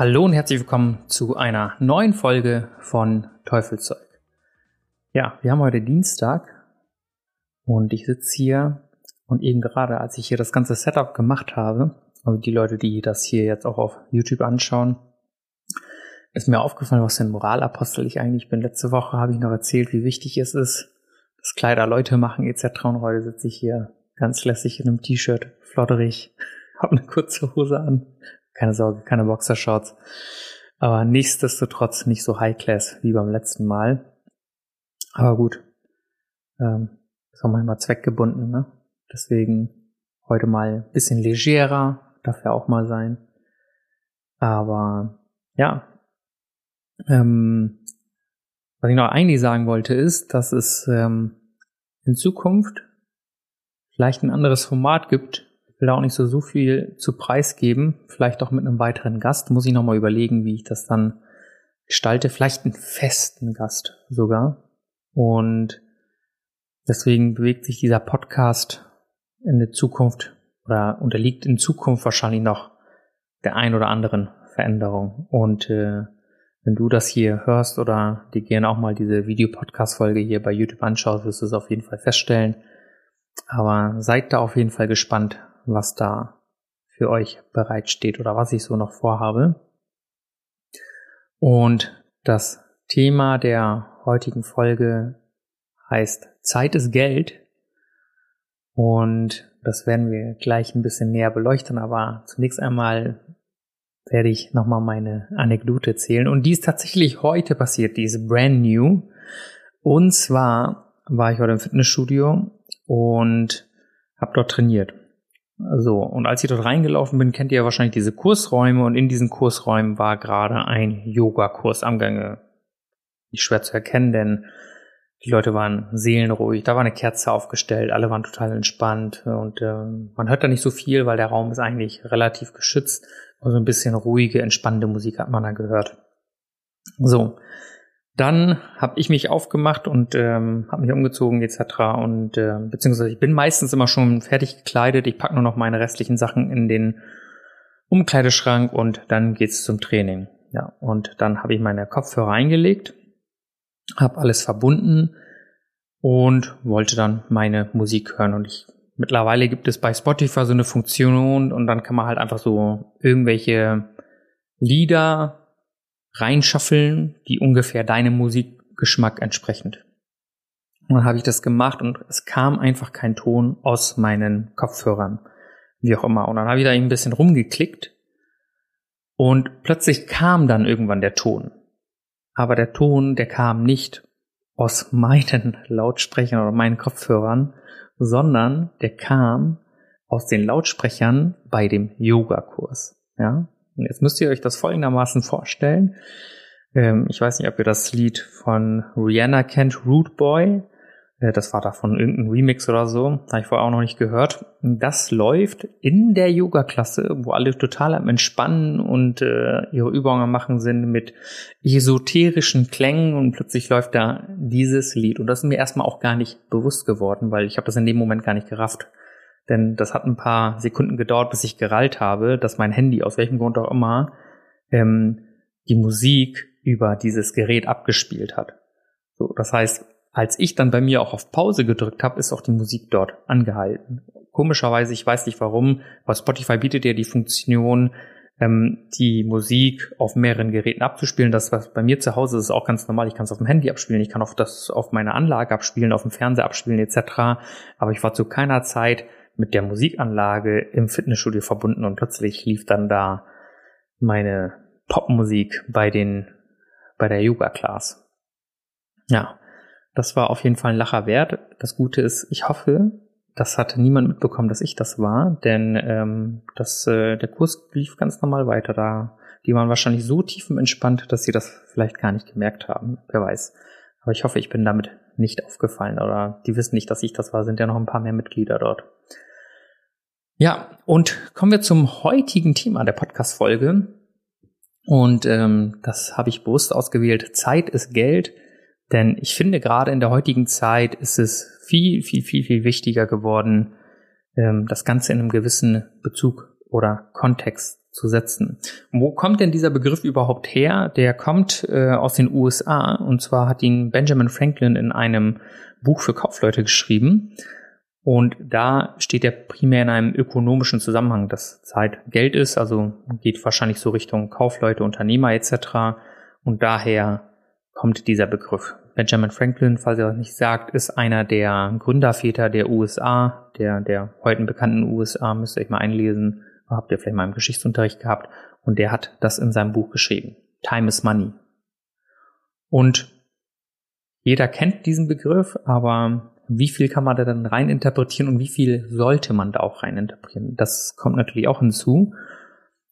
[0.00, 4.08] Hallo und herzlich willkommen zu einer neuen Folge von Teufelzeug.
[5.12, 6.48] Ja, wir haben heute Dienstag
[7.66, 8.88] und ich sitze hier
[9.26, 13.02] und eben gerade, als ich hier das ganze Setup gemacht habe, also die Leute, die
[13.02, 14.96] das hier jetzt auch auf YouTube anschauen,
[16.32, 18.62] ist mir aufgefallen, was für ein Moralapostel ich eigentlich bin.
[18.62, 20.88] Letzte Woche habe ich noch erzählt, wie wichtig es ist,
[21.36, 22.86] dass Kleider Leute machen etc.
[22.86, 26.34] Und heute sitze ich hier ganz lässig in einem T-Shirt, flotterig,
[26.78, 28.06] habe eine kurze Hose an,
[28.60, 29.96] keine Sorge, keine Boxershorts.
[30.78, 34.14] Aber nichtsdestotrotz nicht so high class wie beim letzten Mal.
[35.14, 35.64] Aber gut.
[36.60, 36.90] Ähm,
[37.32, 38.70] ist auch manchmal zweckgebunden, ne?
[39.10, 39.94] Deswegen
[40.28, 43.16] heute mal ein bisschen legerer, darf ja auch mal sein.
[44.38, 45.18] Aber
[45.54, 45.88] ja.
[47.08, 47.78] Ähm,
[48.80, 51.36] was ich noch eigentlich sagen wollte, ist, dass es ähm,
[52.04, 52.82] in Zukunft
[53.94, 55.49] vielleicht ein anderes Format gibt,
[55.80, 58.00] will da auch nicht so, so viel zu preisgeben.
[58.08, 59.50] Vielleicht auch mit einem weiteren Gast.
[59.50, 61.20] Muss ich nochmal überlegen, wie ich das dann
[61.86, 62.28] gestalte.
[62.28, 64.70] Vielleicht einen festen Gast sogar.
[65.12, 65.80] Und
[66.86, 68.86] deswegen bewegt sich dieser Podcast
[69.42, 70.36] in der Zukunft
[70.66, 72.70] oder unterliegt in Zukunft wahrscheinlich noch
[73.42, 75.26] der ein oder anderen Veränderung.
[75.30, 76.04] Und äh,
[76.62, 80.82] wenn du das hier hörst oder dir gerne auch mal diese Videopodcast-Folge hier bei YouTube
[80.82, 82.56] anschaust, wirst du es auf jeden Fall feststellen.
[83.46, 85.38] Aber seid da auf jeden Fall gespannt,
[85.74, 86.40] was da
[86.88, 89.60] für euch bereitsteht oder was ich so noch vorhabe.
[91.38, 95.14] Und das Thema der heutigen Folge
[95.88, 97.40] heißt Zeit ist Geld.
[98.74, 103.20] Und das werden wir gleich ein bisschen näher beleuchten, aber zunächst einmal
[104.06, 106.28] werde ich nochmal meine Anekdote erzählen.
[106.28, 109.02] Und die ist tatsächlich heute passiert, die ist brand new.
[109.82, 112.50] Und zwar war ich heute im Fitnessstudio
[112.86, 113.68] und
[114.18, 114.92] habe dort trainiert.
[115.78, 119.08] So, und als ich dort reingelaufen bin, kennt ihr ja wahrscheinlich diese Kursräume und in
[119.08, 122.38] diesen Kursräumen war gerade ein Yoga-Kurs am Gange.
[123.30, 124.44] Nicht schwer zu erkennen, denn
[125.24, 129.84] die Leute waren seelenruhig, da war eine Kerze aufgestellt, alle waren total entspannt und äh,
[130.16, 133.06] man hört da nicht so viel, weil der Raum ist eigentlich relativ geschützt.
[133.38, 135.98] Also ein bisschen ruhige, entspannende Musik hat man da gehört.
[136.96, 137.38] So,
[138.20, 141.60] dann habe ich mich aufgemacht und ähm, habe mich umgezogen etc.
[141.96, 145.06] Und äh, beziehungsweise ich bin meistens immer schon fertig gekleidet.
[145.06, 147.00] Ich packe nur noch meine restlichen Sachen in den
[147.88, 150.28] Umkleideschrank und dann geht's zum Training.
[150.52, 152.94] Ja, und dann habe ich meine Kopfhörer eingelegt,
[153.96, 155.16] habe alles verbunden
[156.00, 158.34] und wollte dann meine Musik hören.
[158.34, 158.66] Und ich
[158.96, 162.92] mittlerweile gibt es bei Spotify so eine Funktion und dann kann man halt einfach so
[163.00, 163.88] irgendwelche
[164.58, 165.39] Lieder
[166.14, 169.84] reinschaffeln, die ungefähr deinem Musikgeschmack entsprechend.
[170.88, 175.20] Und dann habe ich das gemacht und es kam einfach kein Ton aus meinen Kopfhörern,
[175.80, 176.28] wie auch immer.
[176.28, 177.92] Und dann habe ich da ein bisschen rumgeklickt
[179.16, 181.52] und plötzlich kam dann irgendwann der Ton.
[182.34, 184.02] Aber der Ton, der kam nicht
[184.56, 187.54] aus meinen Lautsprechern oder meinen Kopfhörern,
[187.98, 189.58] sondern der kam
[190.08, 193.00] aus den Lautsprechern bei dem Yogakurs.
[193.16, 193.46] Ja,
[193.80, 195.96] und jetzt müsst ihr euch das folgendermaßen vorstellen.
[196.74, 200.62] Ähm, ich weiß nicht, ob ihr das Lied von Rihanna kennt, Root Boy.
[201.20, 203.20] Äh, das war davon irgendein Remix oder so.
[203.30, 204.44] Habe ich vorher auch noch nicht gehört.
[204.62, 210.60] Das läuft in der Yoga-Klasse, wo alle total am Entspannen und äh, ihre Übungen machen
[210.60, 211.14] sind mit
[211.62, 215.20] esoterischen Klängen und plötzlich läuft da dieses Lied.
[215.20, 217.86] Und das ist mir erstmal auch gar nicht bewusst geworden, weil ich habe das in
[217.86, 218.88] dem Moment gar nicht gerafft.
[219.48, 223.16] Denn das hat ein paar Sekunden gedauert, bis ich gerallt habe, dass mein Handy, aus
[223.16, 224.12] welchem Grund auch immer,
[224.70, 225.26] ähm,
[225.68, 228.54] die Musik über dieses Gerät abgespielt hat.
[229.14, 232.40] So, das heißt, als ich dann bei mir auch auf Pause gedrückt habe, ist auch
[232.40, 234.02] die Musik dort angehalten.
[234.32, 237.92] Komischerweise, ich weiß nicht warum, aber Spotify bietet ja die Funktion,
[238.40, 241.30] ähm, die Musik auf mehreren Geräten abzuspielen.
[241.30, 243.06] Das was bei mir zu Hause ist auch ganz normal.
[243.06, 245.92] Ich kann es auf dem Handy abspielen, ich kann auf das auf meiner Anlage abspielen,
[245.92, 247.42] auf dem Fernseher abspielen etc.
[247.78, 249.04] Aber ich war zu keiner Zeit
[249.40, 253.24] mit der Musikanlage im Fitnessstudio verbunden und plötzlich lief dann da
[253.98, 254.52] meine
[254.88, 256.28] Popmusik bei den,
[256.98, 258.06] bei der Yoga-Class.
[259.08, 259.40] Ja,
[259.94, 261.38] das war auf jeden Fall ein Lacher wert.
[261.58, 262.92] Das Gute ist, ich hoffe,
[263.34, 267.96] das hatte niemand mitbekommen, dass ich das war, denn ähm, das, äh, der Kurs lief
[267.96, 268.74] ganz normal weiter.
[268.74, 269.16] Da
[269.46, 272.98] die waren wahrscheinlich so tiefenentspannt, dass sie das vielleicht gar nicht gemerkt haben.
[273.08, 273.54] Wer weiß.
[274.02, 277.32] Aber ich hoffe, ich bin damit nicht aufgefallen oder die wissen nicht, dass ich das
[277.32, 278.84] war, sind ja noch ein paar mehr Mitglieder dort.
[280.40, 283.88] Ja, und kommen wir zum heutigen Thema der Podcast-Folge.
[284.86, 287.36] Und ähm, das habe ich bewusst ausgewählt.
[287.36, 288.32] Zeit ist Geld.
[288.90, 293.06] Denn ich finde, gerade in der heutigen Zeit ist es viel, viel, viel, viel wichtiger
[293.06, 293.74] geworden,
[294.34, 298.60] ähm, das Ganze in einem gewissen Bezug oder Kontext zu setzen.
[298.92, 300.88] wo kommt denn dieser Begriff überhaupt her?
[300.88, 305.40] Der kommt äh, aus den USA und zwar hat ihn Benjamin Franklin in einem
[305.82, 307.34] Buch für Kaufleute geschrieben.
[308.02, 313.44] Und da steht er primär in einem ökonomischen Zusammenhang, dass Zeit Geld ist, also geht
[313.44, 315.98] wahrscheinlich so Richtung Kaufleute, Unternehmer etc.
[316.42, 317.30] Und daher
[317.72, 318.74] kommt dieser Begriff.
[318.94, 324.14] Benjamin Franklin, falls er das nicht sagt, ist einer der Gründerväter der USA, der, der
[324.24, 326.42] heute bekannten USA, müsst ihr euch mal einlesen
[326.76, 328.28] habt ihr vielleicht mal im Geschichtsunterricht gehabt,
[328.62, 330.36] und der hat das in seinem Buch geschrieben.
[330.62, 331.32] Time is Money.
[332.68, 333.12] Und
[334.22, 338.86] jeder kennt diesen Begriff, aber wie viel kann man da dann reininterpretieren und wie viel
[338.90, 340.56] sollte man da auch reininterpretieren?
[340.56, 342.14] Das kommt natürlich auch hinzu.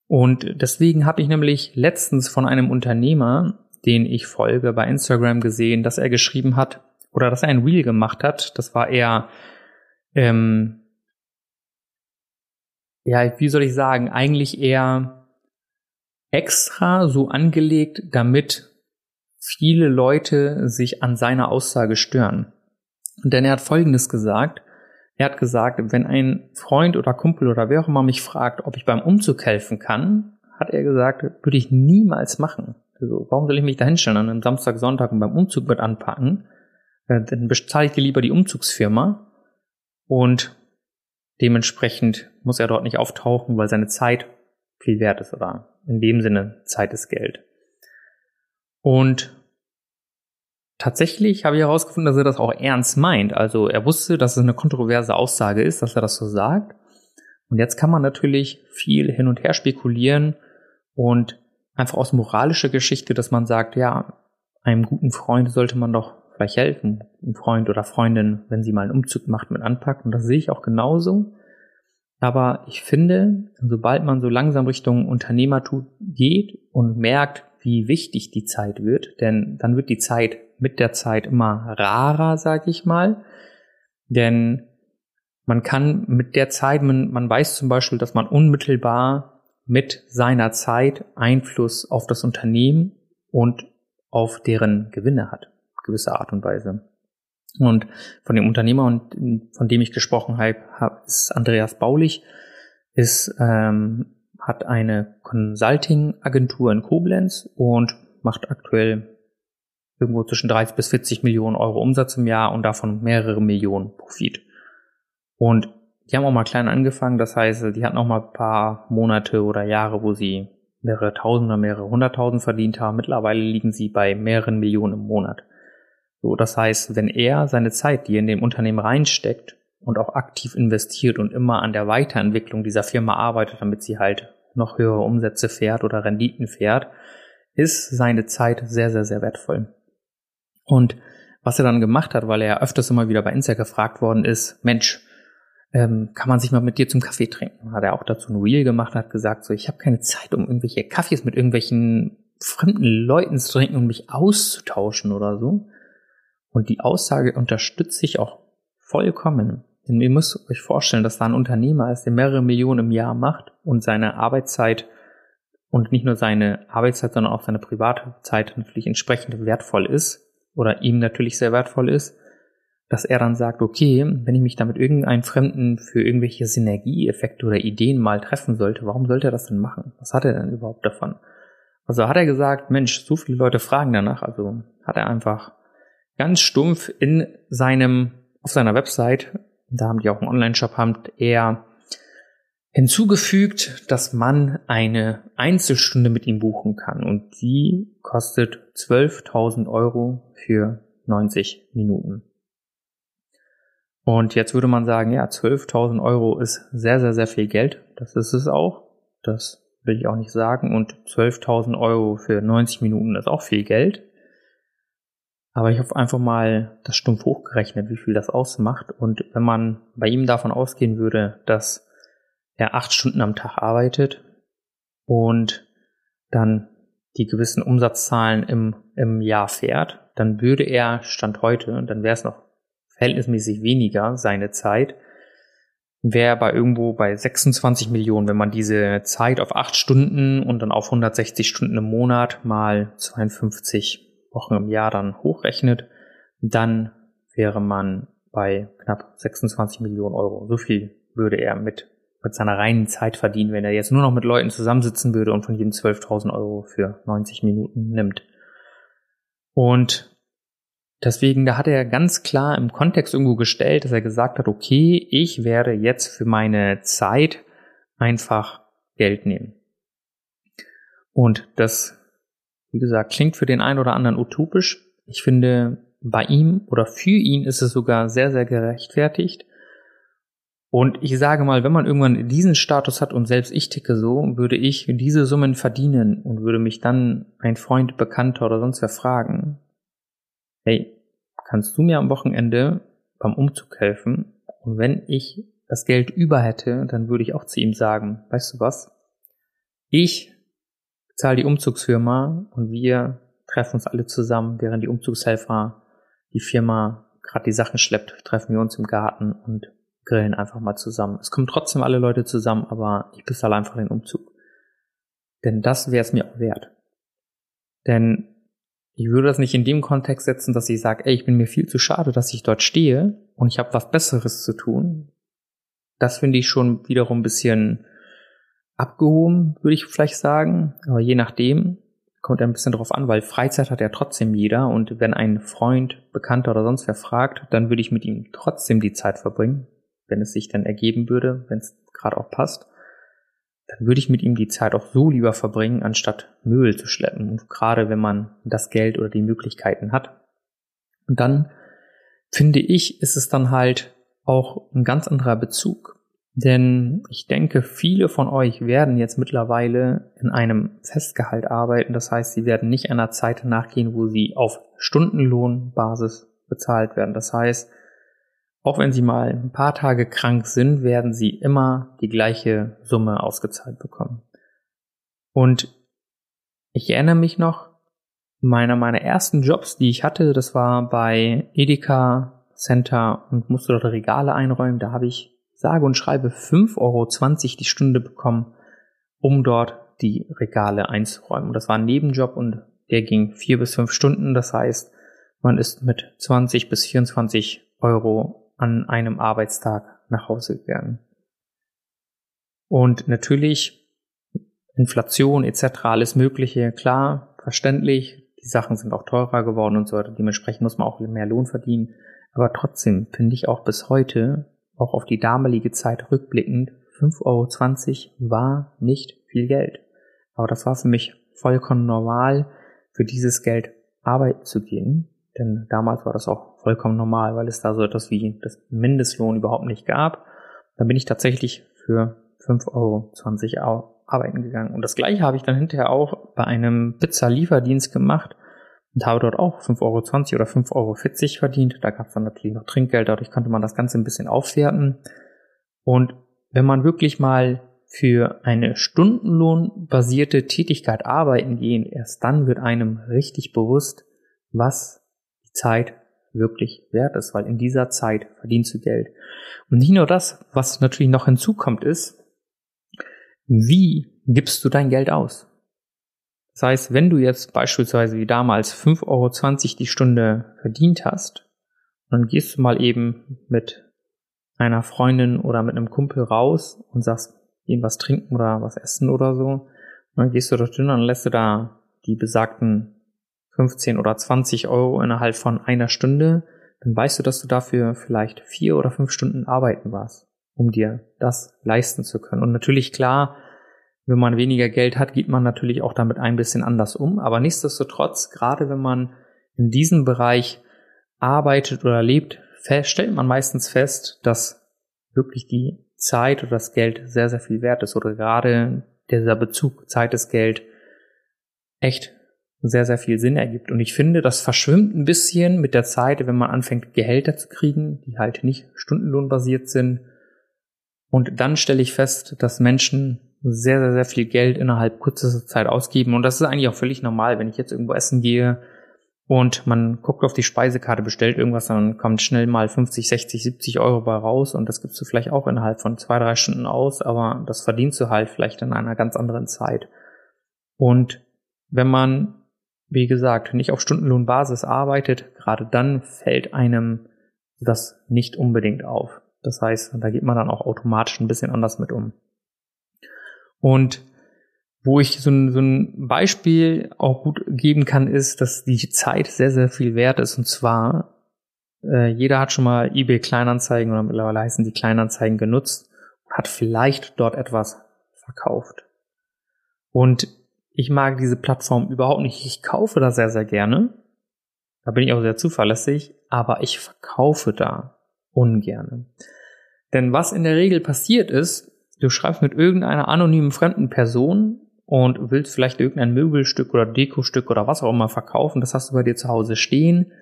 [0.06, 5.82] Und deswegen habe ich nämlich letztens von einem Unternehmer, den ich folge, bei Instagram gesehen,
[5.82, 6.80] dass er geschrieben hat
[7.12, 8.56] oder dass er ein Reel gemacht hat.
[8.56, 9.28] Das war eher
[10.14, 10.80] ähm,
[13.08, 15.26] ja, wie soll ich sagen, eigentlich eher
[16.30, 18.70] extra so angelegt, damit
[19.40, 22.52] viele Leute sich an seiner Aussage stören.
[23.24, 24.62] Denn er hat Folgendes gesagt.
[25.16, 28.76] Er hat gesagt, wenn ein Freund oder Kumpel oder wer auch immer mich fragt, ob
[28.76, 32.76] ich beim Umzug helfen kann, hat er gesagt, würde ich niemals machen.
[33.00, 35.80] Also, warum soll ich mich da hinstellen an einem Samstag, Sonntag und beim Umzug mit
[35.80, 36.46] anpacken?
[37.06, 39.26] Äh, dann bezahle ich dir lieber die Umzugsfirma
[40.06, 40.56] und
[41.40, 44.26] Dementsprechend muss er dort nicht auftauchen, weil seine Zeit
[44.80, 47.44] viel wert ist oder in dem Sinne Zeit ist Geld.
[48.80, 49.37] Und
[50.78, 53.34] tatsächlich habe ich herausgefunden, dass er das auch ernst meint.
[53.34, 56.74] Also er wusste, dass es eine kontroverse Aussage ist, dass er das so sagt.
[57.50, 60.36] Und jetzt kann man natürlich viel hin und her spekulieren
[60.94, 61.40] und
[61.74, 64.18] einfach aus moralischer Geschichte, dass man sagt, ja,
[64.62, 68.82] einem guten Freund sollte man doch vielleicht helfen, ein Freund oder Freundin, wenn sie mal
[68.82, 70.04] einen Umzug macht, mit anpackt.
[70.04, 71.32] Und das sehe ich auch genauso.
[72.20, 78.44] Aber ich finde, sobald man so langsam Richtung Unternehmertum geht und merkt, wie wichtig die
[78.44, 83.24] Zeit wird, denn dann wird die Zeit mit der Zeit immer rarer, sag ich mal.
[84.08, 84.68] Denn
[85.44, 90.52] man kann mit der Zeit, man, man weiß zum Beispiel, dass man unmittelbar mit seiner
[90.52, 92.92] Zeit Einfluss auf das Unternehmen
[93.30, 93.66] und
[94.10, 95.48] auf deren Gewinne hat
[95.88, 96.88] gewisser Art und Weise.
[97.58, 97.86] Und
[98.22, 102.22] von dem Unternehmer, und von dem ich gesprochen habe, ist Andreas Baulich,
[102.94, 109.17] ist, ähm, hat eine Consulting-Agentur in Koblenz und macht aktuell
[110.00, 114.42] irgendwo zwischen 30 bis 40 Millionen Euro Umsatz im Jahr und davon mehrere Millionen Profit.
[115.36, 115.68] Und
[116.10, 119.42] die haben auch mal klein angefangen, das heißt, die hatten auch mal ein paar Monate
[119.44, 120.48] oder Jahre, wo sie
[120.80, 122.96] mehrere Tausend oder mehrere Hunderttausend verdient haben.
[122.96, 125.42] Mittlerweile liegen sie bei mehreren Millionen im Monat.
[126.22, 130.14] So, das heißt, wenn er seine Zeit, die er in dem Unternehmen reinsteckt und auch
[130.14, 135.00] aktiv investiert und immer an der Weiterentwicklung dieser Firma arbeitet, damit sie halt noch höhere
[135.00, 136.88] Umsätze fährt oder Renditen fährt,
[137.54, 139.74] ist seine Zeit sehr, sehr, sehr wertvoll.
[140.68, 140.96] Und
[141.42, 144.62] was er dann gemacht hat, weil er öfters immer wieder bei Insta gefragt worden ist,
[144.64, 145.00] Mensch,
[145.72, 147.72] ähm, kann man sich mal mit dir zum Kaffee trinken?
[147.72, 150.42] Hat er auch dazu ein Reel gemacht, hat gesagt, so, ich habe keine Zeit, um
[150.42, 155.66] irgendwelche Kaffees mit irgendwelchen fremden Leuten zu trinken und mich auszutauschen oder so.
[156.50, 158.40] Und die Aussage unterstütze ich auch
[158.76, 159.64] vollkommen.
[159.88, 163.14] Denn ihr müsst euch vorstellen, dass da ein Unternehmer ist, der mehrere Millionen im Jahr
[163.14, 164.86] macht und seine Arbeitszeit
[165.70, 170.27] und nicht nur seine Arbeitszeit, sondern auch seine private Zeit natürlich entsprechend wertvoll ist
[170.58, 172.18] oder ihm natürlich sehr wertvoll ist,
[172.88, 177.46] dass er dann sagt, okay, wenn ich mich da mit irgendeinem Fremden für irgendwelche Synergieeffekte
[177.46, 179.92] oder Ideen mal treffen sollte, warum sollte er das denn machen?
[180.00, 181.14] Was hat er denn überhaupt davon?
[181.86, 185.52] Also hat er gesagt, Mensch, so viele Leute fragen danach, also hat er einfach
[186.16, 188.12] ganz stumpf in seinem,
[188.42, 189.38] auf seiner Website,
[189.70, 191.66] da haben die auch einen Online-Shop, haben er
[192.70, 200.84] hinzugefügt, dass man eine Einzelstunde mit ihm buchen kann und die kostet 12.000 Euro für
[201.06, 202.22] 90 Minuten.
[204.04, 207.84] Und jetzt würde man sagen, ja, 12.000 Euro ist sehr, sehr, sehr viel Geld.
[207.96, 208.84] Das ist es auch.
[209.22, 210.74] Das will ich auch nicht sagen.
[210.74, 214.04] Und 12.000 Euro für 90 Minuten ist auch viel Geld.
[215.52, 218.92] Aber ich habe einfach mal das stumpf hochgerechnet, wie viel das ausmacht.
[218.96, 221.87] Und wenn man bei ihm davon ausgehen würde, dass
[222.58, 224.22] er acht Stunden am Tag arbeitet
[225.06, 225.66] und
[226.30, 226.68] dann
[227.16, 232.24] die gewissen Umsatzzahlen im, im Jahr fährt, dann würde er, Stand heute, dann wäre es
[232.24, 232.42] noch
[232.96, 234.96] verhältnismäßig weniger, seine Zeit,
[236.02, 240.72] wäre bei irgendwo bei 26 Millionen, wenn man diese Zeit auf 8 Stunden und dann
[240.72, 245.88] auf 160 Stunden im Monat mal 52 Wochen im Jahr dann hochrechnet,
[246.40, 246.92] dann
[247.34, 250.46] wäre man bei knapp 26 Millionen Euro.
[250.48, 251.88] So viel würde er mit,
[252.22, 255.44] mit seiner reinen Zeit verdienen, wenn er jetzt nur noch mit Leuten zusammensitzen würde und
[255.44, 258.22] von jedem 12.000 Euro für 90 Minuten nimmt.
[259.54, 260.16] Und
[261.02, 265.06] deswegen, da hat er ganz klar im Kontext irgendwo gestellt, dass er gesagt hat, okay,
[265.10, 267.44] ich werde jetzt für meine Zeit
[267.96, 268.62] einfach
[268.96, 269.54] Geld nehmen.
[271.12, 271.98] Und das,
[272.70, 274.84] wie gesagt, klingt für den einen oder anderen utopisch.
[275.06, 279.44] Ich finde, bei ihm oder für ihn ist es sogar sehr, sehr gerechtfertigt.
[280.70, 284.36] Und ich sage mal, wenn man irgendwann diesen Status hat und selbst ich ticke so,
[284.36, 288.90] würde ich diese Summen verdienen und würde mich dann ein Freund, Bekannter oder sonst wer
[288.90, 289.58] fragen,
[290.64, 290.94] hey,
[291.46, 292.82] kannst du mir am Wochenende
[293.18, 294.34] beim Umzug helfen?
[294.60, 298.54] Und wenn ich das Geld über hätte, dann würde ich auch zu ihm sagen, weißt
[298.54, 298.90] du was?
[299.88, 300.34] Ich
[301.08, 305.82] bezahle die Umzugsfirma und wir treffen uns alle zusammen, während die Umzugshelfer
[306.34, 309.72] die Firma gerade die Sachen schleppt, treffen wir uns im Garten und
[310.08, 311.18] grillen einfach mal zusammen.
[311.20, 314.32] Es kommen trotzdem alle Leute zusammen, aber ich bezahle einfach den Umzug.
[315.44, 316.70] Denn das wäre es mir auch wert.
[317.86, 318.34] Denn
[318.94, 321.46] ich würde das nicht in dem Kontext setzen, dass ich sage, ey, ich bin mir
[321.46, 325.12] viel zu schade, dass ich dort stehe und ich habe was Besseres zu tun.
[325.98, 327.84] Das finde ich schon wiederum ein bisschen
[328.76, 330.74] abgehoben, würde ich vielleicht sagen.
[330.88, 331.78] Aber je nachdem,
[332.22, 336.02] kommt ein bisschen darauf an, weil Freizeit hat ja trotzdem jeder und wenn ein Freund,
[336.12, 339.66] Bekannter oder sonst wer fragt, dann würde ich mit ihm trotzdem die Zeit verbringen,
[340.08, 342.66] wenn es sich dann ergeben würde, wenn es gerade auch passt,
[343.68, 347.28] dann würde ich mit ihm die Zeit auch so lieber verbringen, anstatt Müll zu schleppen.
[347.28, 350.24] Und gerade wenn man das Geld oder die Möglichkeiten hat.
[351.06, 351.50] Und dann
[352.32, 355.98] finde ich, ist es dann halt auch ein ganz anderer Bezug.
[356.34, 361.92] Denn ich denke, viele von euch werden jetzt mittlerweile in einem Festgehalt arbeiten.
[361.92, 367.12] Das heißt, sie werden nicht einer Zeit nachgehen, wo sie auf Stundenlohnbasis bezahlt werden.
[367.12, 367.70] Das heißt,
[368.62, 373.22] auch wenn sie mal ein paar Tage krank sind, werden sie immer die gleiche Summe
[373.22, 374.22] ausgezahlt bekommen.
[375.32, 375.74] Und
[376.72, 377.70] ich erinnere mich noch,
[378.40, 383.84] meiner meiner ersten Jobs, die ich hatte, das war bei Edeka Center und musste dort
[383.84, 384.78] Regale einräumen.
[384.78, 387.08] Da habe ich sage und schreibe 5,20 Euro
[387.58, 388.54] die Stunde bekommen,
[389.20, 391.48] um dort die Regale einzuräumen.
[391.48, 394.34] Und das war ein Nebenjob und der ging vier bis fünf Stunden.
[394.34, 394.92] Das heißt,
[395.42, 400.98] man ist mit 20 bis 24 Euro an einem Arbeitstag nach Hause gegangen.
[402.68, 403.88] Und natürlich
[404.74, 408.30] Inflation etc., alles Mögliche, klar, verständlich.
[408.42, 410.12] Die Sachen sind auch teurer geworden und so weiter.
[410.12, 411.94] Dementsprechend muss man auch mehr Lohn verdienen.
[412.32, 414.46] Aber trotzdem finde ich auch bis heute
[414.76, 419.80] auch auf die damalige Zeit rückblickend, 5,20 Euro war nicht viel Geld.
[420.34, 422.46] Aber das war für mich vollkommen normal,
[422.92, 423.72] für dieses Geld
[424.02, 425.08] arbeiten zu gehen.
[425.36, 429.36] Denn damals war das auch vollkommen normal, weil es da so etwas wie das Mindestlohn
[429.36, 430.26] überhaupt nicht gab.
[430.76, 434.74] Dann bin ich tatsächlich für 5,20 Euro arbeiten gegangen.
[434.74, 438.36] Und das gleiche habe ich dann hinterher auch bei einem Pizza-Lieferdienst gemacht
[438.94, 440.94] und habe dort auch 5,20 Euro oder 5,40 Euro
[441.38, 441.78] verdient.
[441.80, 444.98] Da gab es dann natürlich noch Trinkgeld, dadurch konnte man das Ganze ein bisschen aufwerten.
[445.84, 446.14] Und
[446.50, 453.54] wenn man wirklich mal für eine stundenlohnbasierte Tätigkeit arbeiten gehen, erst dann wird einem richtig
[453.54, 454.04] bewusst,
[454.52, 455.02] was
[455.46, 455.94] die Zeit
[456.38, 459.08] wirklich wert ist, weil in dieser Zeit verdienst du Geld.
[459.70, 462.18] Und nicht nur das, was natürlich noch hinzukommt, ist,
[463.46, 465.46] wie gibst du dein Geld aus?
[466.54, 469.30] Das heißt, wenn du jetzt beispielsweise wie damals 5,20 Euro
[469.78, 471.48] die Stunde verdient hast,
[472.10, 473.84] dann gehst du mal eben mit
[474.56, 479.08] einer Freundin oder mit einem Kumpel raus und sagst, gehen was trinken oder was essen
[479.08, 479.68] oder so.
[480.16, 482.97] Dann gehst du dort hin und lässt du da die besagten
[483.58, 486.44] 15 oder 20 Euro innerhalb von einer Stunde.
[486.80, 491.00] Dann weißt du, dass du dafür vielleicht vier oder fünf Stunden arbeiten warst, um dir
[491.18, 492.44] das leisten zu können.
[492.44, 493.36] Und natürlich klar,
[494.06, 497.18] wenn man weniger Geld hat, geht man natürlich auch damit ein bisschen anders um.
[497.18, 499.12] Aber nichtsdestotrotz, gerade wenn man
[499.56, 500.62] in diesem Bereich
[501.18, 502.38] arbeitet oder lebt,
[502.82, 504.64] stellt man meistens fest, dass
[505.14, 507.96] wirklich die Zeit oder das Geld sehr, sehr viel wert ist.
[507.96, 510.62] Oder gerade dieser Bezug Zeit ist Geld
[511.80, 512.14] echt
[512.60, 513.70] sehr, sehr viel Sinn ergibt.
[513.70, 517.48] Und ich finde, das verschwimmt ein bisschen mit der Zeit, wenn man anfängt, Gehälter zu
[517.48, 520.00] kriegen, die halt nicht stundenlohnbasiert sind.
[521.10, 525.66] Und dann stelle ich fest, dass Menschen sehr, sehr, sehr viel Geld innerhalb kürzester Zeit
[525.68, 526.14] ausgeben.
[526.14, 528.60] Und das ist eigentlich auch völlig normal, wenn ich jetzt irgendwo essen gehe
[529.28, 533.78] und man guckt auf die Speisekarte, bestellt irgendwas, dann kommt schnell mal 50, 60, 70
[533.78, 537.02] Euro bei raus und das gibst du vielleicht auch innerhalb von zwei, drei Stunden aus,
[537.02, 539.88] aber das verdienst du halt vielleicht in einer ganz anderen Zeit.
[540.76, 541.22] Und
[541.68, 542.37] wenn man,
[542.88, 547.06] wie gesagt, nicht auf Stundenlohnbasis arbeitet, gerade dann fällt einem
[547.60, 549.20] das nicht unbedingt auf.
[549.42, 552.12] Das heißt, da geht man dann auch automatisch ein bisschen anders mit um.
[553.60, 554.02] Und
[554.84, 559.26] wo ich so ein, so ein Beispiel auch gut geben kann, ist, dass die Zeit
[559.26, 560.38] sehr, sehr viel wert ist.
[560.38, 561.14] Und zwar,
[561.82, 565.90] äh, jeder hat schon mal eBay Kleinanzeigen oder mittlerweile heißen die Kleinanzeigen genutzt
[566.24, 567.80] und hat vielleicht dort etwas
[568.14, 568.84] verkauft.
[569.90, 570.28] Und
[570.78, 572.46] ich mag diese Plattform überhaupt nicht.
[572.46, 573.94] Ich kaufe da sehr, sehr gerne.
[574.84, 577.98] Da bin ich auch sehr zuverlässig, aber ich verkaufe da
[578.30, 579.06] ungerne.
[579.92, 585.32] Denn was in der Regel passiert ist, du schreibst mit irgendeiner anonymen fremden Person und
[585.32, 589.02] willst vielleicht irgendein Möbelstück oder Dekostück oder was auch immer verkaufen, das hast du bei
[589.02, 590.12] dir zu Hause stehen,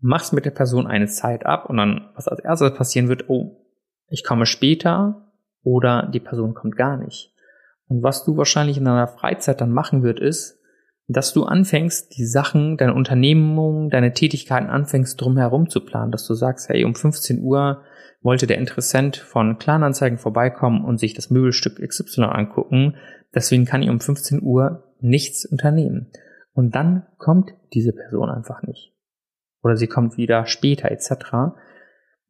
[0.00, 3.60] machst mit der Person eine Zeit ab und dann, was als erstes passieren wird, oh,
[4.08, 5.30] ich komme später
[5.62, 7.34] oder die Person kommt gar nicht.
[7.88, 10.58] Und was du wahrscheinlich in deiner Freizeit dann machen wird, ist,
[11.08, 16.34] dass du anfängst, die Sachen, deine Unternehmung, deine Tätigkeiten anfängst, drumherum zu planen, dass du
[16.34, 17.82] sagst, hey, um 15 Uhr
[18.20, 22.96] wollte der Interessent von Kleinanzeigen vorbeikommen und sich das Möbelstück XY angucken.
[23.34, 26.10] Deswegen kann ich um 15 Uhr nichts unternehmen.
[26.52, 28.92] Und dann kommt diese Person einfach nicht.
[29.62, 31.54] Oder sie kommt wieder später etc.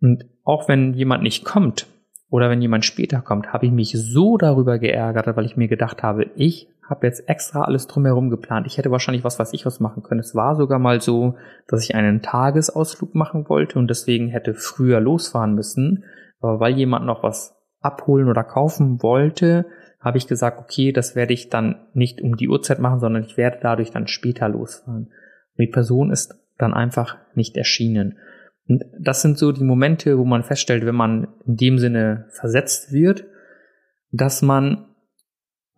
[0.01, 1.87] Und auch wenn jemand nicht kommt
[2.31, 6.03] oder wenn jemand später kommt, habe ich mich so darüber geärgert, weil ich mir gedacht
[6.03, 8.67] habe, ich habe jetzt extra alles drumherum geplant.
[8.67, 10.21] Ich hätte wahrscheinlich was weiß ich was machen können.
[10.21, 15.01] Es war sogar mal so, dass ich einen Tagesausflug machen wollte und deswegen hätte früher
[15.01, 16.05] losfahren müssen.
[16.41, 19.67] Aber weil jemand noch was abholen oder kaufen wollte,
[20.01, 23.37] habe ich gesagt, okay, das werde ich dann nicht um die Uhrzeit machen, sondern ich
[23.37, 25.05] werde dadurch dann später losfahren.
[25.07, 28.19] Und die Person ist dann einfach nicht erschienen.
[28.69, 32.93] Und das sind so die Momente, wo man feststellt, wenn man in dem Sinne versetzt
[32.93, 33.25] wird,
[34.13, 34.89] dass man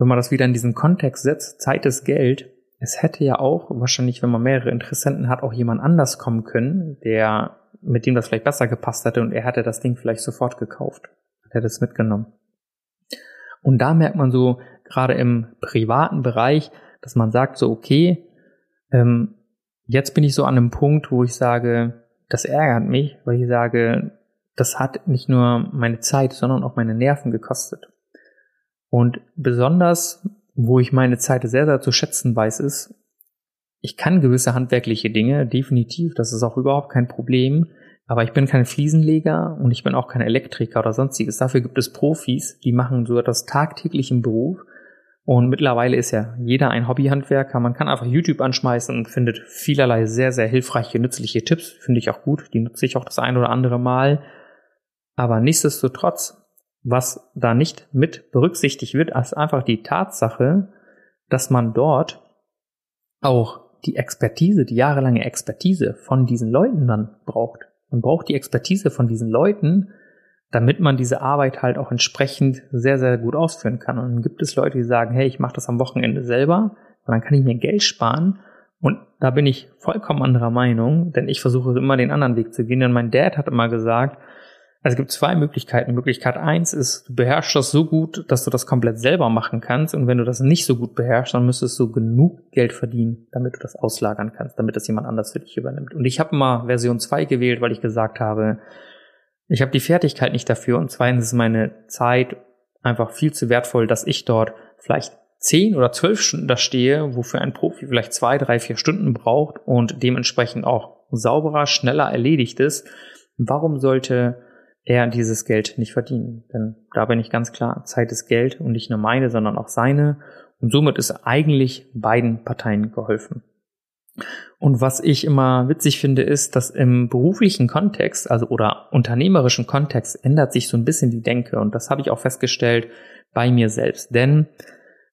[0.00, 3.70] wenn man das wieder in diesen Kontext setzt, Zeit ist Geld, es hätte ja auch
[3.70, 8.26] wahrscheinlich, wenn man mehrere Interessenten hat, auch jemand anders kommen können, der mit dem das
[8.26, 11.10] vielleicht besser gepasst hätte und er hätte das Ding vielleicht sofort gekauft,
[11.50, 12.32] hätte es mitgenommen.
[13.62, 16.70] Und da merkt man so gerade im privaten Bereich,
[17.02, 18.26] dass man sagt so, okay,
[18.90, 19.34] ähm,
[19.84, 23.48] jetzt bin ich so an einem Punkt, wo ich sage, das ärgert mich, weil ich
[23.48, 24.12] sage,
[24.56, 27.88] das hat nicht nur meine Zeit, sondern auch meine Nerven gekostet.
[28.88, 32.94] Und besonders, wo ich meine Zeit sehr, sehr zu schätzen weiß, ist,
[33.80, 37.66] ich kann gewisse handwerkliche Dinge, definitiv, das ist auch überhaupt kein Problem,
[38.06, 41.38] aber ich bin kein Fliesenleger und ich bin auch kein Elektriker oder sonstiges.
[41.38, 44.58] Dafür gibt es Profis, die machen so etwas tagtäglich im Beruf.
[45.24, 47.60] Und mittlerweile ist ja jeder ein Hobbyhandwerker.
[47.60, 51.70] Man kann einfach YouTube anschmeißen und findet vielerlei sehr, sehr hilfreiche, nützliche Tipps.
[51.70, 52.52] Finde ich auch gut.
[52.52, 54.22] Die nutze ich auch das ein oder andere Mal.
[55.16, 56.40] Aber nichtsdestotrotz
[56.82, 60.72] was da nicht mit berücksichtigt wird, ist einfach die Tatsache,
[61.28, 62.22] dass man dort
[63.20, 67.60] auch die Expertise, die jahrelange Expertise von diesen Leuten dann braucht.
[67.90, 69.88] Man braucht die Expertise von diesen Leuten,
[70.52, 73.98] damit man diese Arbeit halt auch entsprechend sehr, sehr gut ausführen kann.
[73.98, 77.12] Und dann gibt es Leute, die sagen, hey, ich mache das am Wochenende selber, und
[77.12, 78.38] dann kann ich mir Geld sparen.
[78.80, 82.64] Und da bin ich vollkommen anderer Meinung, denn ich versuche immer den anderen Weg zu
[82.64, 82.80] gehen.
[82.80, 84.16] Denn mein Dad hat immer gesagt,
[84.82, 85.92] also es gibt zwei Möglichkeiten.
[85.92, 89.94] Möglichkeit eins ist, du beherrschst das so gut, dass du das komplett selber machen kannst.
[89.94, 93.56] Und wenn du das nicht so gut beherrschst, dann müsstest du genug Geld verdienen, damit
[93.56, 95.92] du das auslagern kannst, damit das jemand anders für dich übernimmt.
[95.92, 98.60] Und ich habe mal Version 2 gewählt, weil ich gesagt habe,
[99.50, 100.78] ich habe die Fertigkeit nicht dafür.
[100.78, 102.36] Und zweitens ist meine Zeit
[102.82, 107.40] einfach viel zu wertvoll, dass ich dort vielleicht zehn oder zwölf Stunden da stehe, wofür
[107.40, 112.86] ein Profi vielleicht zwei, drei, vier Stunden braucht und dementsprechend auch sauberer, schneller erledigt ist.
[113.36, 114.36] Warum sollte
[114.84, 116.44] er dieses Geld nicht verdienen.
[116.52, 119.68] Denn da bin ich ganz klar, Zeit ist Geld und nicht nur meine, sondern auch
[119.68, 120.20] seine.
[120.60, 123.42] Und somit ist eigentlich beiden Parteien geholfen.
[124.58, 130.22] Und was ich immer witzig finde, ist, dass im beruflichen Kontext, also oder unternehmerischen Kontext,
[130.24, 131.58] ändert sich so ein bisschen die Denke.
[131.58, 132.88] Und das habe ich auch festgestellt
[133.32, 134.14] bei mir selbst.
[134.14, 134.48] Denn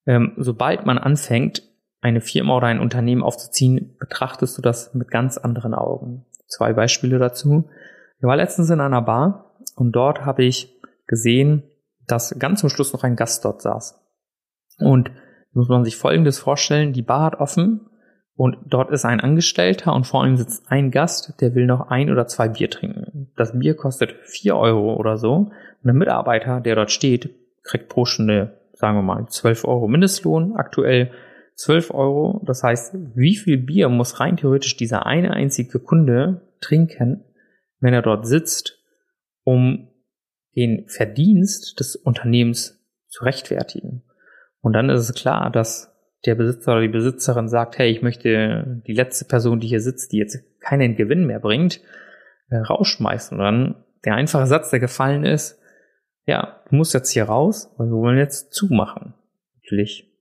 [0.06, 1.64] ähm, sobald man anfängt,
[2.02, 6.26] eine Firma oder ein Unternehmen aufzuziehen, betrachtest du das mit ganz anderen Augen.
[6.48, 7.70] Zwei Beispiele dazu.
[8.20, 11.64] Ich war letztens in einer Bar und dort habe ich gesehen,
[12.06, 14.00] dass ganz zum Schluss noch ein Gast dort saß.
[14.80, 15.12] Und
[15.54, 17.90] muss man sich Folgendes vorstellen, die Bar hat offen
[18.38, 22.10] und dort ist ein Angestellter und vor ihm sitzt ein Gast, der will noch ein
[22.10, 23.30] oder zwei Bier trinken.
[23.36, 25.52] Das Bier kostet vier Euro oder so und
[25.84, 27.32] der Mitarbeiter, der dort steht,
[27.64, 31.12] kriegt pro Stunde sagen wir mal, 12 Euro Mindestlohn, aktuell
[31.56, 32.42] 12 Euro.
[32.46, 37.24] Das heißt, wie viel Bier muss rein theoretisch dieser eine einzige Kunde trinken,
[37.80, 38.80] wenn er dort sitzt,
[39.44, 39.90] um
[40.56, 44.04] den Verdienst des Unternehmens zu rechtfertigen?
[44.62, 48.82] Und dann ist es klar, dass der Besitzer oder die Besitzerin sagt, hey, ich möchte
[48.86, 51.82] die letzte Person, die hier sitzt, die jetzt keinen Gewinn mehr bringt,
[52.50, 53.38] äh, rausschmeißen.
[53.38, 55.60] Und dann der einfache Satz, der gefallen ist,
[56.26, 59.14] ja, du musst jetzt hier raus, weil wir wollen jetzt zumachen.
[59.62, 60.12] Natürlich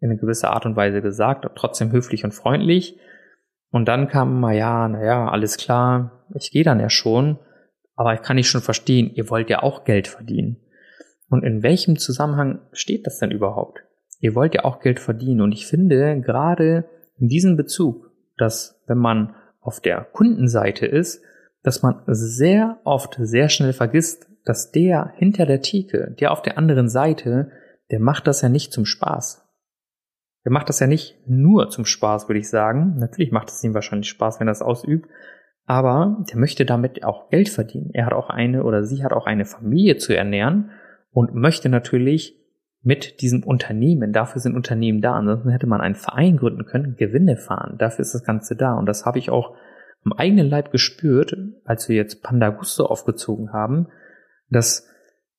[0.00, 2.98] in eine gewisse Art und Weise gesagt, aber trotzdem höflich und freundlich.
[3.70, 7.38] Und dann kam mal, ja, naja, alles klar, ich gehe dann ja schon,
[7.94, 10.58] aber ich kann nicht schon verstehen, ihr wollt ja auch Geld verdienen.
[11.28, 13.80] Und in welchem Zusammenhang steht das denn überhaupt?
[14.18, 15.40] Ihr wollt ja auch Geld verdienen.
[15.40, 16.84] Und ich finde gerade
[17.18, 21.22] in diesem Bezug, dass wenn man auf der Kundenseite ist,
[21.62, 26.56] dass man sehr oft sehr schnell vergisst, dass der hinter der Theke, der auf der
[26.56, 27.50] anderen Seite,
[27.90, 29.42] der macht das ja nicht zum Spaß.
[30.44, 32.96] Der macht das ja nicht nur zum Spaß, würde ich sagen.
[32.98, 35.10] Natürlich macht es ihm wahrscheinlich Spaß, wenn er es ausübt.
[35.64, 37.90] Aber der möchte damit auch Geld verdienen.
[37.92, 40.70] Er hat auch eine oder sie hat auch eine Familie zu ernähren
[41.10, 42.40] und möchte natürlich
[42.86, 47.36] mit diesem Unternehmen, dafür sind Unternehmen da, ansonsten hätte man einen Verein gründen können, Gewinne
[47.36, 48.74] fahren, dafür ist das Ganze da.
[48.74, 49.56] Und das habe ich auch
[50.04, 53.88] am eigenen Leib gespürt, als wir jetzt Panda Gusto aufgezogen haben,
[54.50, 54.88] dass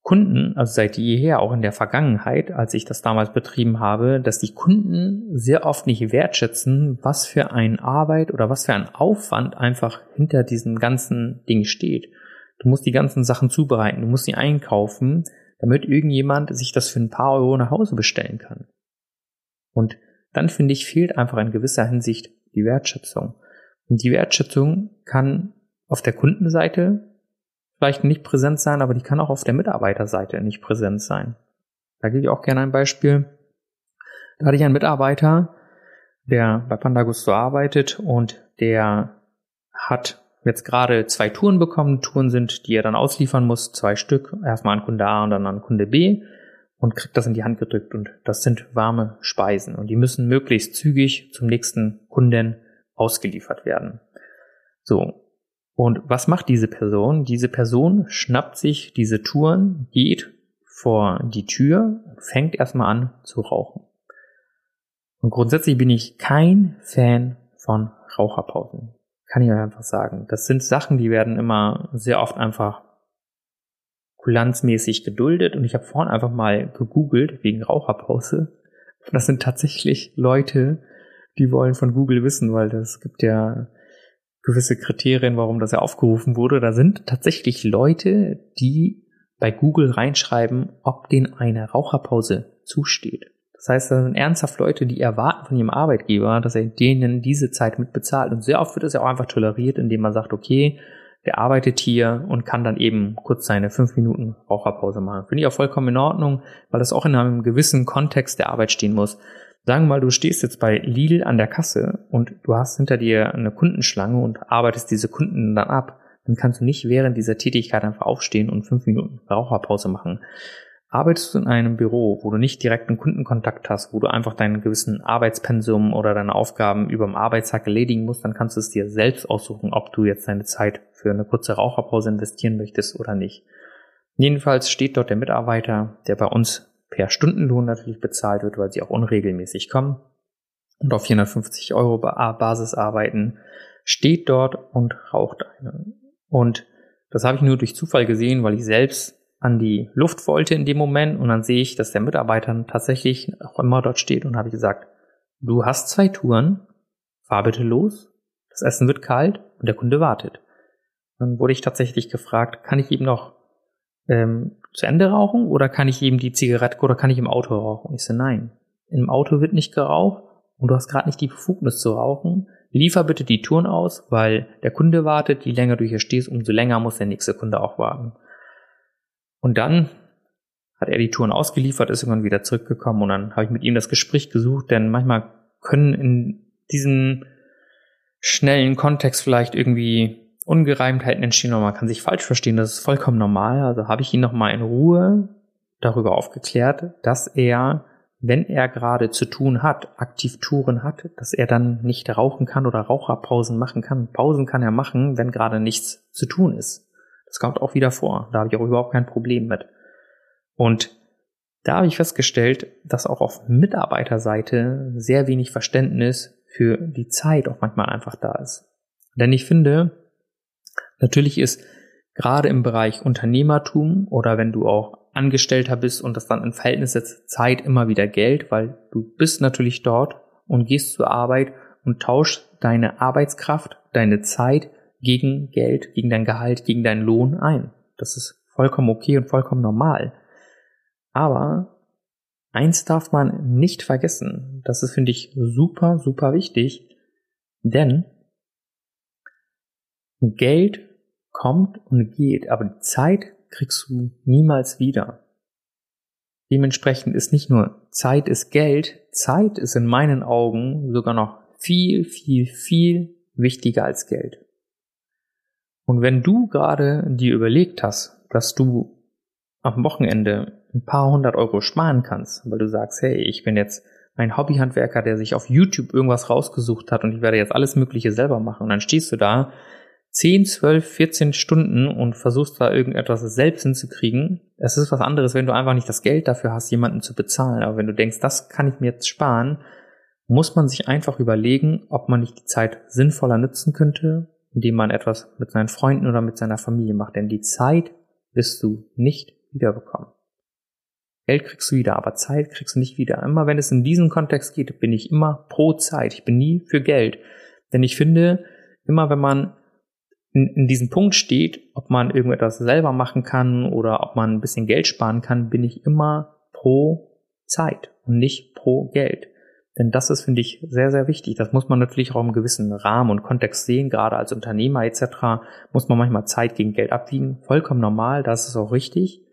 [0.02, 4.40] Kunden, also seit jeher, auch in der Vergangenheit, als ich das damals betrieben habe, dass
[4.40, 9.56] die Kunden sehr oft nicht wertschätzen, was für ein Arbeit oder was für ein Aufwand
[9.56, 12.10] einfach hinter diesem ganzen Ding steht.
[12.60, 15.24] Du musst die ganzen Sachen zubereiten, du musst sie einkaufen,
[15.60, 18.67] damit irgendjemand sich das für ein paar Euro nach Hause bestellen kann.
[19.74, 19.98] Und
[20.34, 23.36] dann finde ich, fehlt einfach in gewisser Hinsicht die Wertschätzung.
[23.88, 25.54] Und die Wertschätzung kann
[25.88, 27.15] auf der Kundenseite
[27.78, 31.36] vielleicht nicht präsent sein, aber die kann auch auf der Mitarbeiterseite nicht präsent sein.
[32.00, 33.26] Da gebe ich auch gerne ein Beispiel.
[34.39, 35.56] Da hatte ich einen Mitarbeiter,
[36.26, 39.22] der bei Pandagusto arbeitet und der
[39.74, 42.02] hat jetzt gerade zwei Touren bekommen.
[42.02, 44.36] Touren sind, die er dann ausliefern muss, zwei Stück.
[44.44, 46.24] Erstmal an Kunde A und dann an Kunde B
[46.80, 50.28] und kriegt das in die Hand gedrückt und das sind warme Speisen und die müssen
[50.28, 52.58] möglichst zügig zum nächsten Kunden
[52.96, 54.00] ausgeliefert werden.
[54.84, 55.24] So.
[55.76, 57.24] Und was macht diese Person?
[57.24, 60.34] Diese Person schnappt sich diese Touren, geht
[60.66, 63.84] vor die Tür und fängt erstmal an zu rauchen.
[65.20, 68.97] Und grundsätzlich bin ich kein Fan von Raucherpausen.
[69.28, 70.26] Kann ich euch einfach sagen.
[70.30, 72.84] Das sind Sachen, die werden immer sehr oft einfach
[74.18, 75.56] kulanzmäßig geduldet.
[75.56, 78.60] Und ich habe vorhin einfach mal gegoogelt wegen Raucherpause.
[79.06, 80.84] Und das sind tatsächlich Leute,
[81.38, 83.68] die wollen von Google wissen, weil das gibt ja
[84.44, 86.60] gewisse Kriterien, warum das ja aufgerufen wurde.
[86.60, 89.06] Da sind tatsächlich Leute, die
[89.40, 93.26] bei Google reinschreiben, ob denen eine Raucherpause zusteht.
[93.58, 97.52] Das heißt, da sind ernsthaft Leute, die erwarten von ihrem Arbeitgeber, dass er denen diese
[97.52, 98.32] Zeit mit bezahlt.
[98.32, 100.80] Und sehr oft wird das ja auch einfach toleriert, indem man sagt, okay,
[101.26, 105.28] der arbeitet hier und kann dann eben kurz seine fünf Minuten Raucherpause machen.
[105.28, 108.72] Finde ich auch vollkommen in Ordnung, weil das auch in einem gewissen Kontext der Arbeit
[108.72, 109.17] stehen muss.
[109.65, 112.96] Sagen wir mal, du stehst jetzt bei Lidl an der Kasse und du hast hinter
[112.96, 116.00] dir eine Kundenschlange und arbeitest diese Kunden dann ab.
[116.26, 120.22] Dann kannst du nicht während dieser Tätigkeit einfach aufstehen und fünf Minuten Raucherpause machen.
[120.89, 124.62] Arbeitest du in einem Büro, wo du nicht direkten Kundenkontakt hast, wo du einfach deinen
[124.62, 128.89] gewissen Arbeitspensum oder deine Aufgaben über dem Arbeitstag erledigen musst, dann kannst du es dir
[128.89, 133.43] selbst aussuchen, ob du jetzt deine Zeit für eine kurze Raucherpause investieren möchtest oder nicht.
[134.15, 138.82] Jedenfalls steht dort der Mitarbeiter, der bei uns per Stundenlohn natürlich bezahlt wird, weil sie
[138.82, 140.00] auch unregelmäßig kommen
[140.80, 143.39] und auf 450 Euro Basis arbeiten,
[143.84, 145.86] steht dort und raucht eine.
[146.30, 146.65] Und
[147.12, 150.65] das habe ich nur durch Zufall gesehen, weil ich selbst an die Luft wollte in
[150.65, 154.36] dem Moment und dann sehe ich, dass der Mitarbeiter tatsächlich auch immer dort steht und
[154.36, 154.88] habe gesagt,
[155.39, 156.62] du hast zwei Touren,
[157.28, 158.12] fahr bitte los,
[158.50, 160.41] das Essen wird kalt und der Kunde wartet.
[161.19, 163.36] Dann wurde ich tatsächlich gefragt, kann ich ihm noch
[164.08, 167.56] ähm, zu Ende rauchen oder kann ich eben die Zigarette oder kann ich im Auto
[167.56, 167.93] rauchen?
[167.95, 168.52] Ich so, nein.
[168.89, 170.23] Im Auto wird nicht geraucht
[170.58, 172.47] und du hast gerade nicht die Befugnis zu rauchen.
[172.71, 175.45] Liefer bitte die Touren aus, weil der Kunde wartet.
[175.45, 178.13] Je länger du hier stehst, umso länger muss der nächste Kunde auch warten.
[179.39, 179.89] Und dann
[180.80, 183.76] hat er die Touren ausgeliefert, ist irgendwann wieder zurückgekommen und dann habe ich mit ihm
[183.76, 187.26] das Gespräch gesucht, denn manchmal können in diesem
[188.19, 193.17] schnellen Kontext vielleicht irgendwie Ungereimtheiten entstehen und man kann sich falsch verstehen, das ist vollkommen
[193.17, 193.62] normal.
[193.62, 195.30] Also habe ich ihn nochmal in Ruhe
[195.82, 197.86] darüber aufgeklärt, dass er,
[198.19, 202.65] wenn er gerade zu tun hat, aktiv Touren hat, dass er dann nicht rauchen kann
[202.65, 204.12] oder Raucherpausen machen kann.
[204.12, 206.87] Pausen kann er machen, wenn gerade nichts zu tun ist.
[207.28, 208.30] Das kommt auch wieder vor.
[208.32, 209.66] Da habe ich auch überhaupt kein Problem mit.
[210.56, 210.96] Und
[211.63, 217.58] da habe ich festgestellt, dass auch auf Mitarbeiterseite sehr wenig Verständnis für die Zeit auch
[217.60, 218.66] manchmal einfach da ist.
[219.16, 219.92] Denn ich finde,
[221.00, 221.62] natürlich ist
[222.16, 226.94] gerade im Bereich Unternehmertum oder wenn du auch Angestellter bist und das dann in Verhältnis
[226.94, 230.16] setzt, Zeit immer wieder Geld, weil du bist natürlich dort
[230.48, 236.66] und gehst zur Arbeit und tauschst deine Arbeitskraft, deine Zeit gegen Geld, gegen dein Gehalt,
[236.66, 237.72] gegen deinen Lohn ein.
[237.98, 240.14] Das ist vollkommen okay und vollkommen normal.
[241.14, 241.80] Aber
[242.52, 244.62] eins darf man nicht vergessen.
[244.66, 246.96] Das ist, finde ich, super, super wichtig.
[247.62, 248.06] Denn
[250.20, 250.82] Geld
[251.32, 255.24] kommt und geht, aber die Zeit kriegst du niemals wieder.
[256.50, 262.06] Dementsprechend ist nicht nur Zeit ist Geld, Zeit ist in meinen Augen sogar noch viel,
[262.06, 264.47] viel, viel wichtiger als Geld.
[265.88, 269.02] Und wenn du gerade dir überlegt hast, dass du
[269.62, 273.86] am Wochenende ein paar hundert Euro sparen kannst, weil du sagst, hey, ich bin jetzt
[274.15, 278.12] ein Hobbyhandwerker, der sich auf YouTube irgendwas rausgesucht hat und ich werde jetzt alles Mögliche
[278.12, 278.63] selber machen.
[278.63, 279.54] Und dann stehst du da
[280.12, 284.41] 10, 12, 14 Stunden und versuchst da irgendetwas selbst hinzukriegen.
[284.58, 287.63] Es ist was anderes, wenn du einfach nicht das Geld dafür hast, jemanden zu bezahlen.
[287.63, 289.60] Aber wenn du denkst, das kann ich mir jetzt sparen,
[290.28, 294.92] muss man sich einfach überlegen, ob man nicht die Zeit sinnvoller nutzen könnte, indem man
[294.92, 297.16] etwas mit seinen Freunden oder mit seiner Familie macht.
[297.16, 297.92] Denn die Zeit
[298.34, 300.10] wirst du nicht wiederbekommen.
[301.26, 303.22] Geld kriegst du wieder, aber Zeit kriegst du nicht wieder.
[303.22, 306.14] Immer wenn es in diesen Kontext geht, bin ich immer pro Zeit.
[306.14, 307.20] Ich bin nie für Geld.
[307.74, 308.46] Denn ich finde,
[308.86, 309.54] immer wenn man
[310.32, 314.42] in, in diesem Punkt steht, ob man irgendetwas selber machen kann oder ob man ein
[314.42, 319.28] bisschen Geld sparen kann, bin ich immer pro Zeit und nicht pro Geld.
[319.78, 321.36] Denn das ist, finde ich, sehr, sehr wichtig.
[321.36, 323.90] Das muss man natürlich auch im gewissen Rahmen und Kontext sehen.
[323.90, 325.04] Gerade als Unternehmer etc.
[325.72, 327.44] muss man manchmal Zeit gegen Geld abwiegen.
[327.44, 329.24] Vollkommen normal, das ist auch richtig.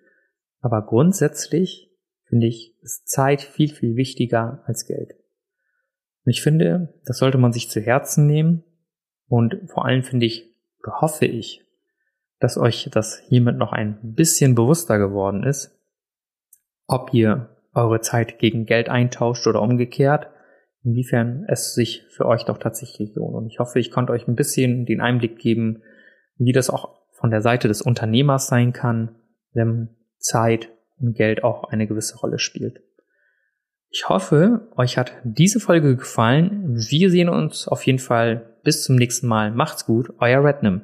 [0.61, 1.91] Aber grundsätzlich,
[2.25, 5.15] finde ich, ist Zeit viel, viel wichtiger als Geld.
[6.25, 8.65] Und ich finde, das sollte man sich zu Herzen nehmen.
[9.29, 10.55] Und vor allem finde ich,
[10.87, 11.65] hoffe ich,
[12.39, 15.79] dass euch das hiermit noch ein bisschen bewusster geworden ist,
[16.87, 20.29] ob ihr eure Zeit gegen Geld eintauscht oder umgekehrt,
[20.85, 23.35] inwiefern es sich für euch doch tatsächlich lohnt.
[23.35, 25.83] Und ich hoffe, ich konnte euch ein bisschen den Einblick geben,
[26.37, 29.17] wie das auch von der Seite des Unternehmers sein kann,
[29.53, 30.69] wenn Zeit
[31.01, 32.83] und Geld auch eine gewisse Rolle spielt.
[33.91, 36.75] Ich hoffe, euch hat diese Folge gefallen.
[36.77, 39.53] Wir sehen uns auf jeden Fall bis zum nächsten Mal.
[39.53, 40.83] Macht's gut, euer Rednam.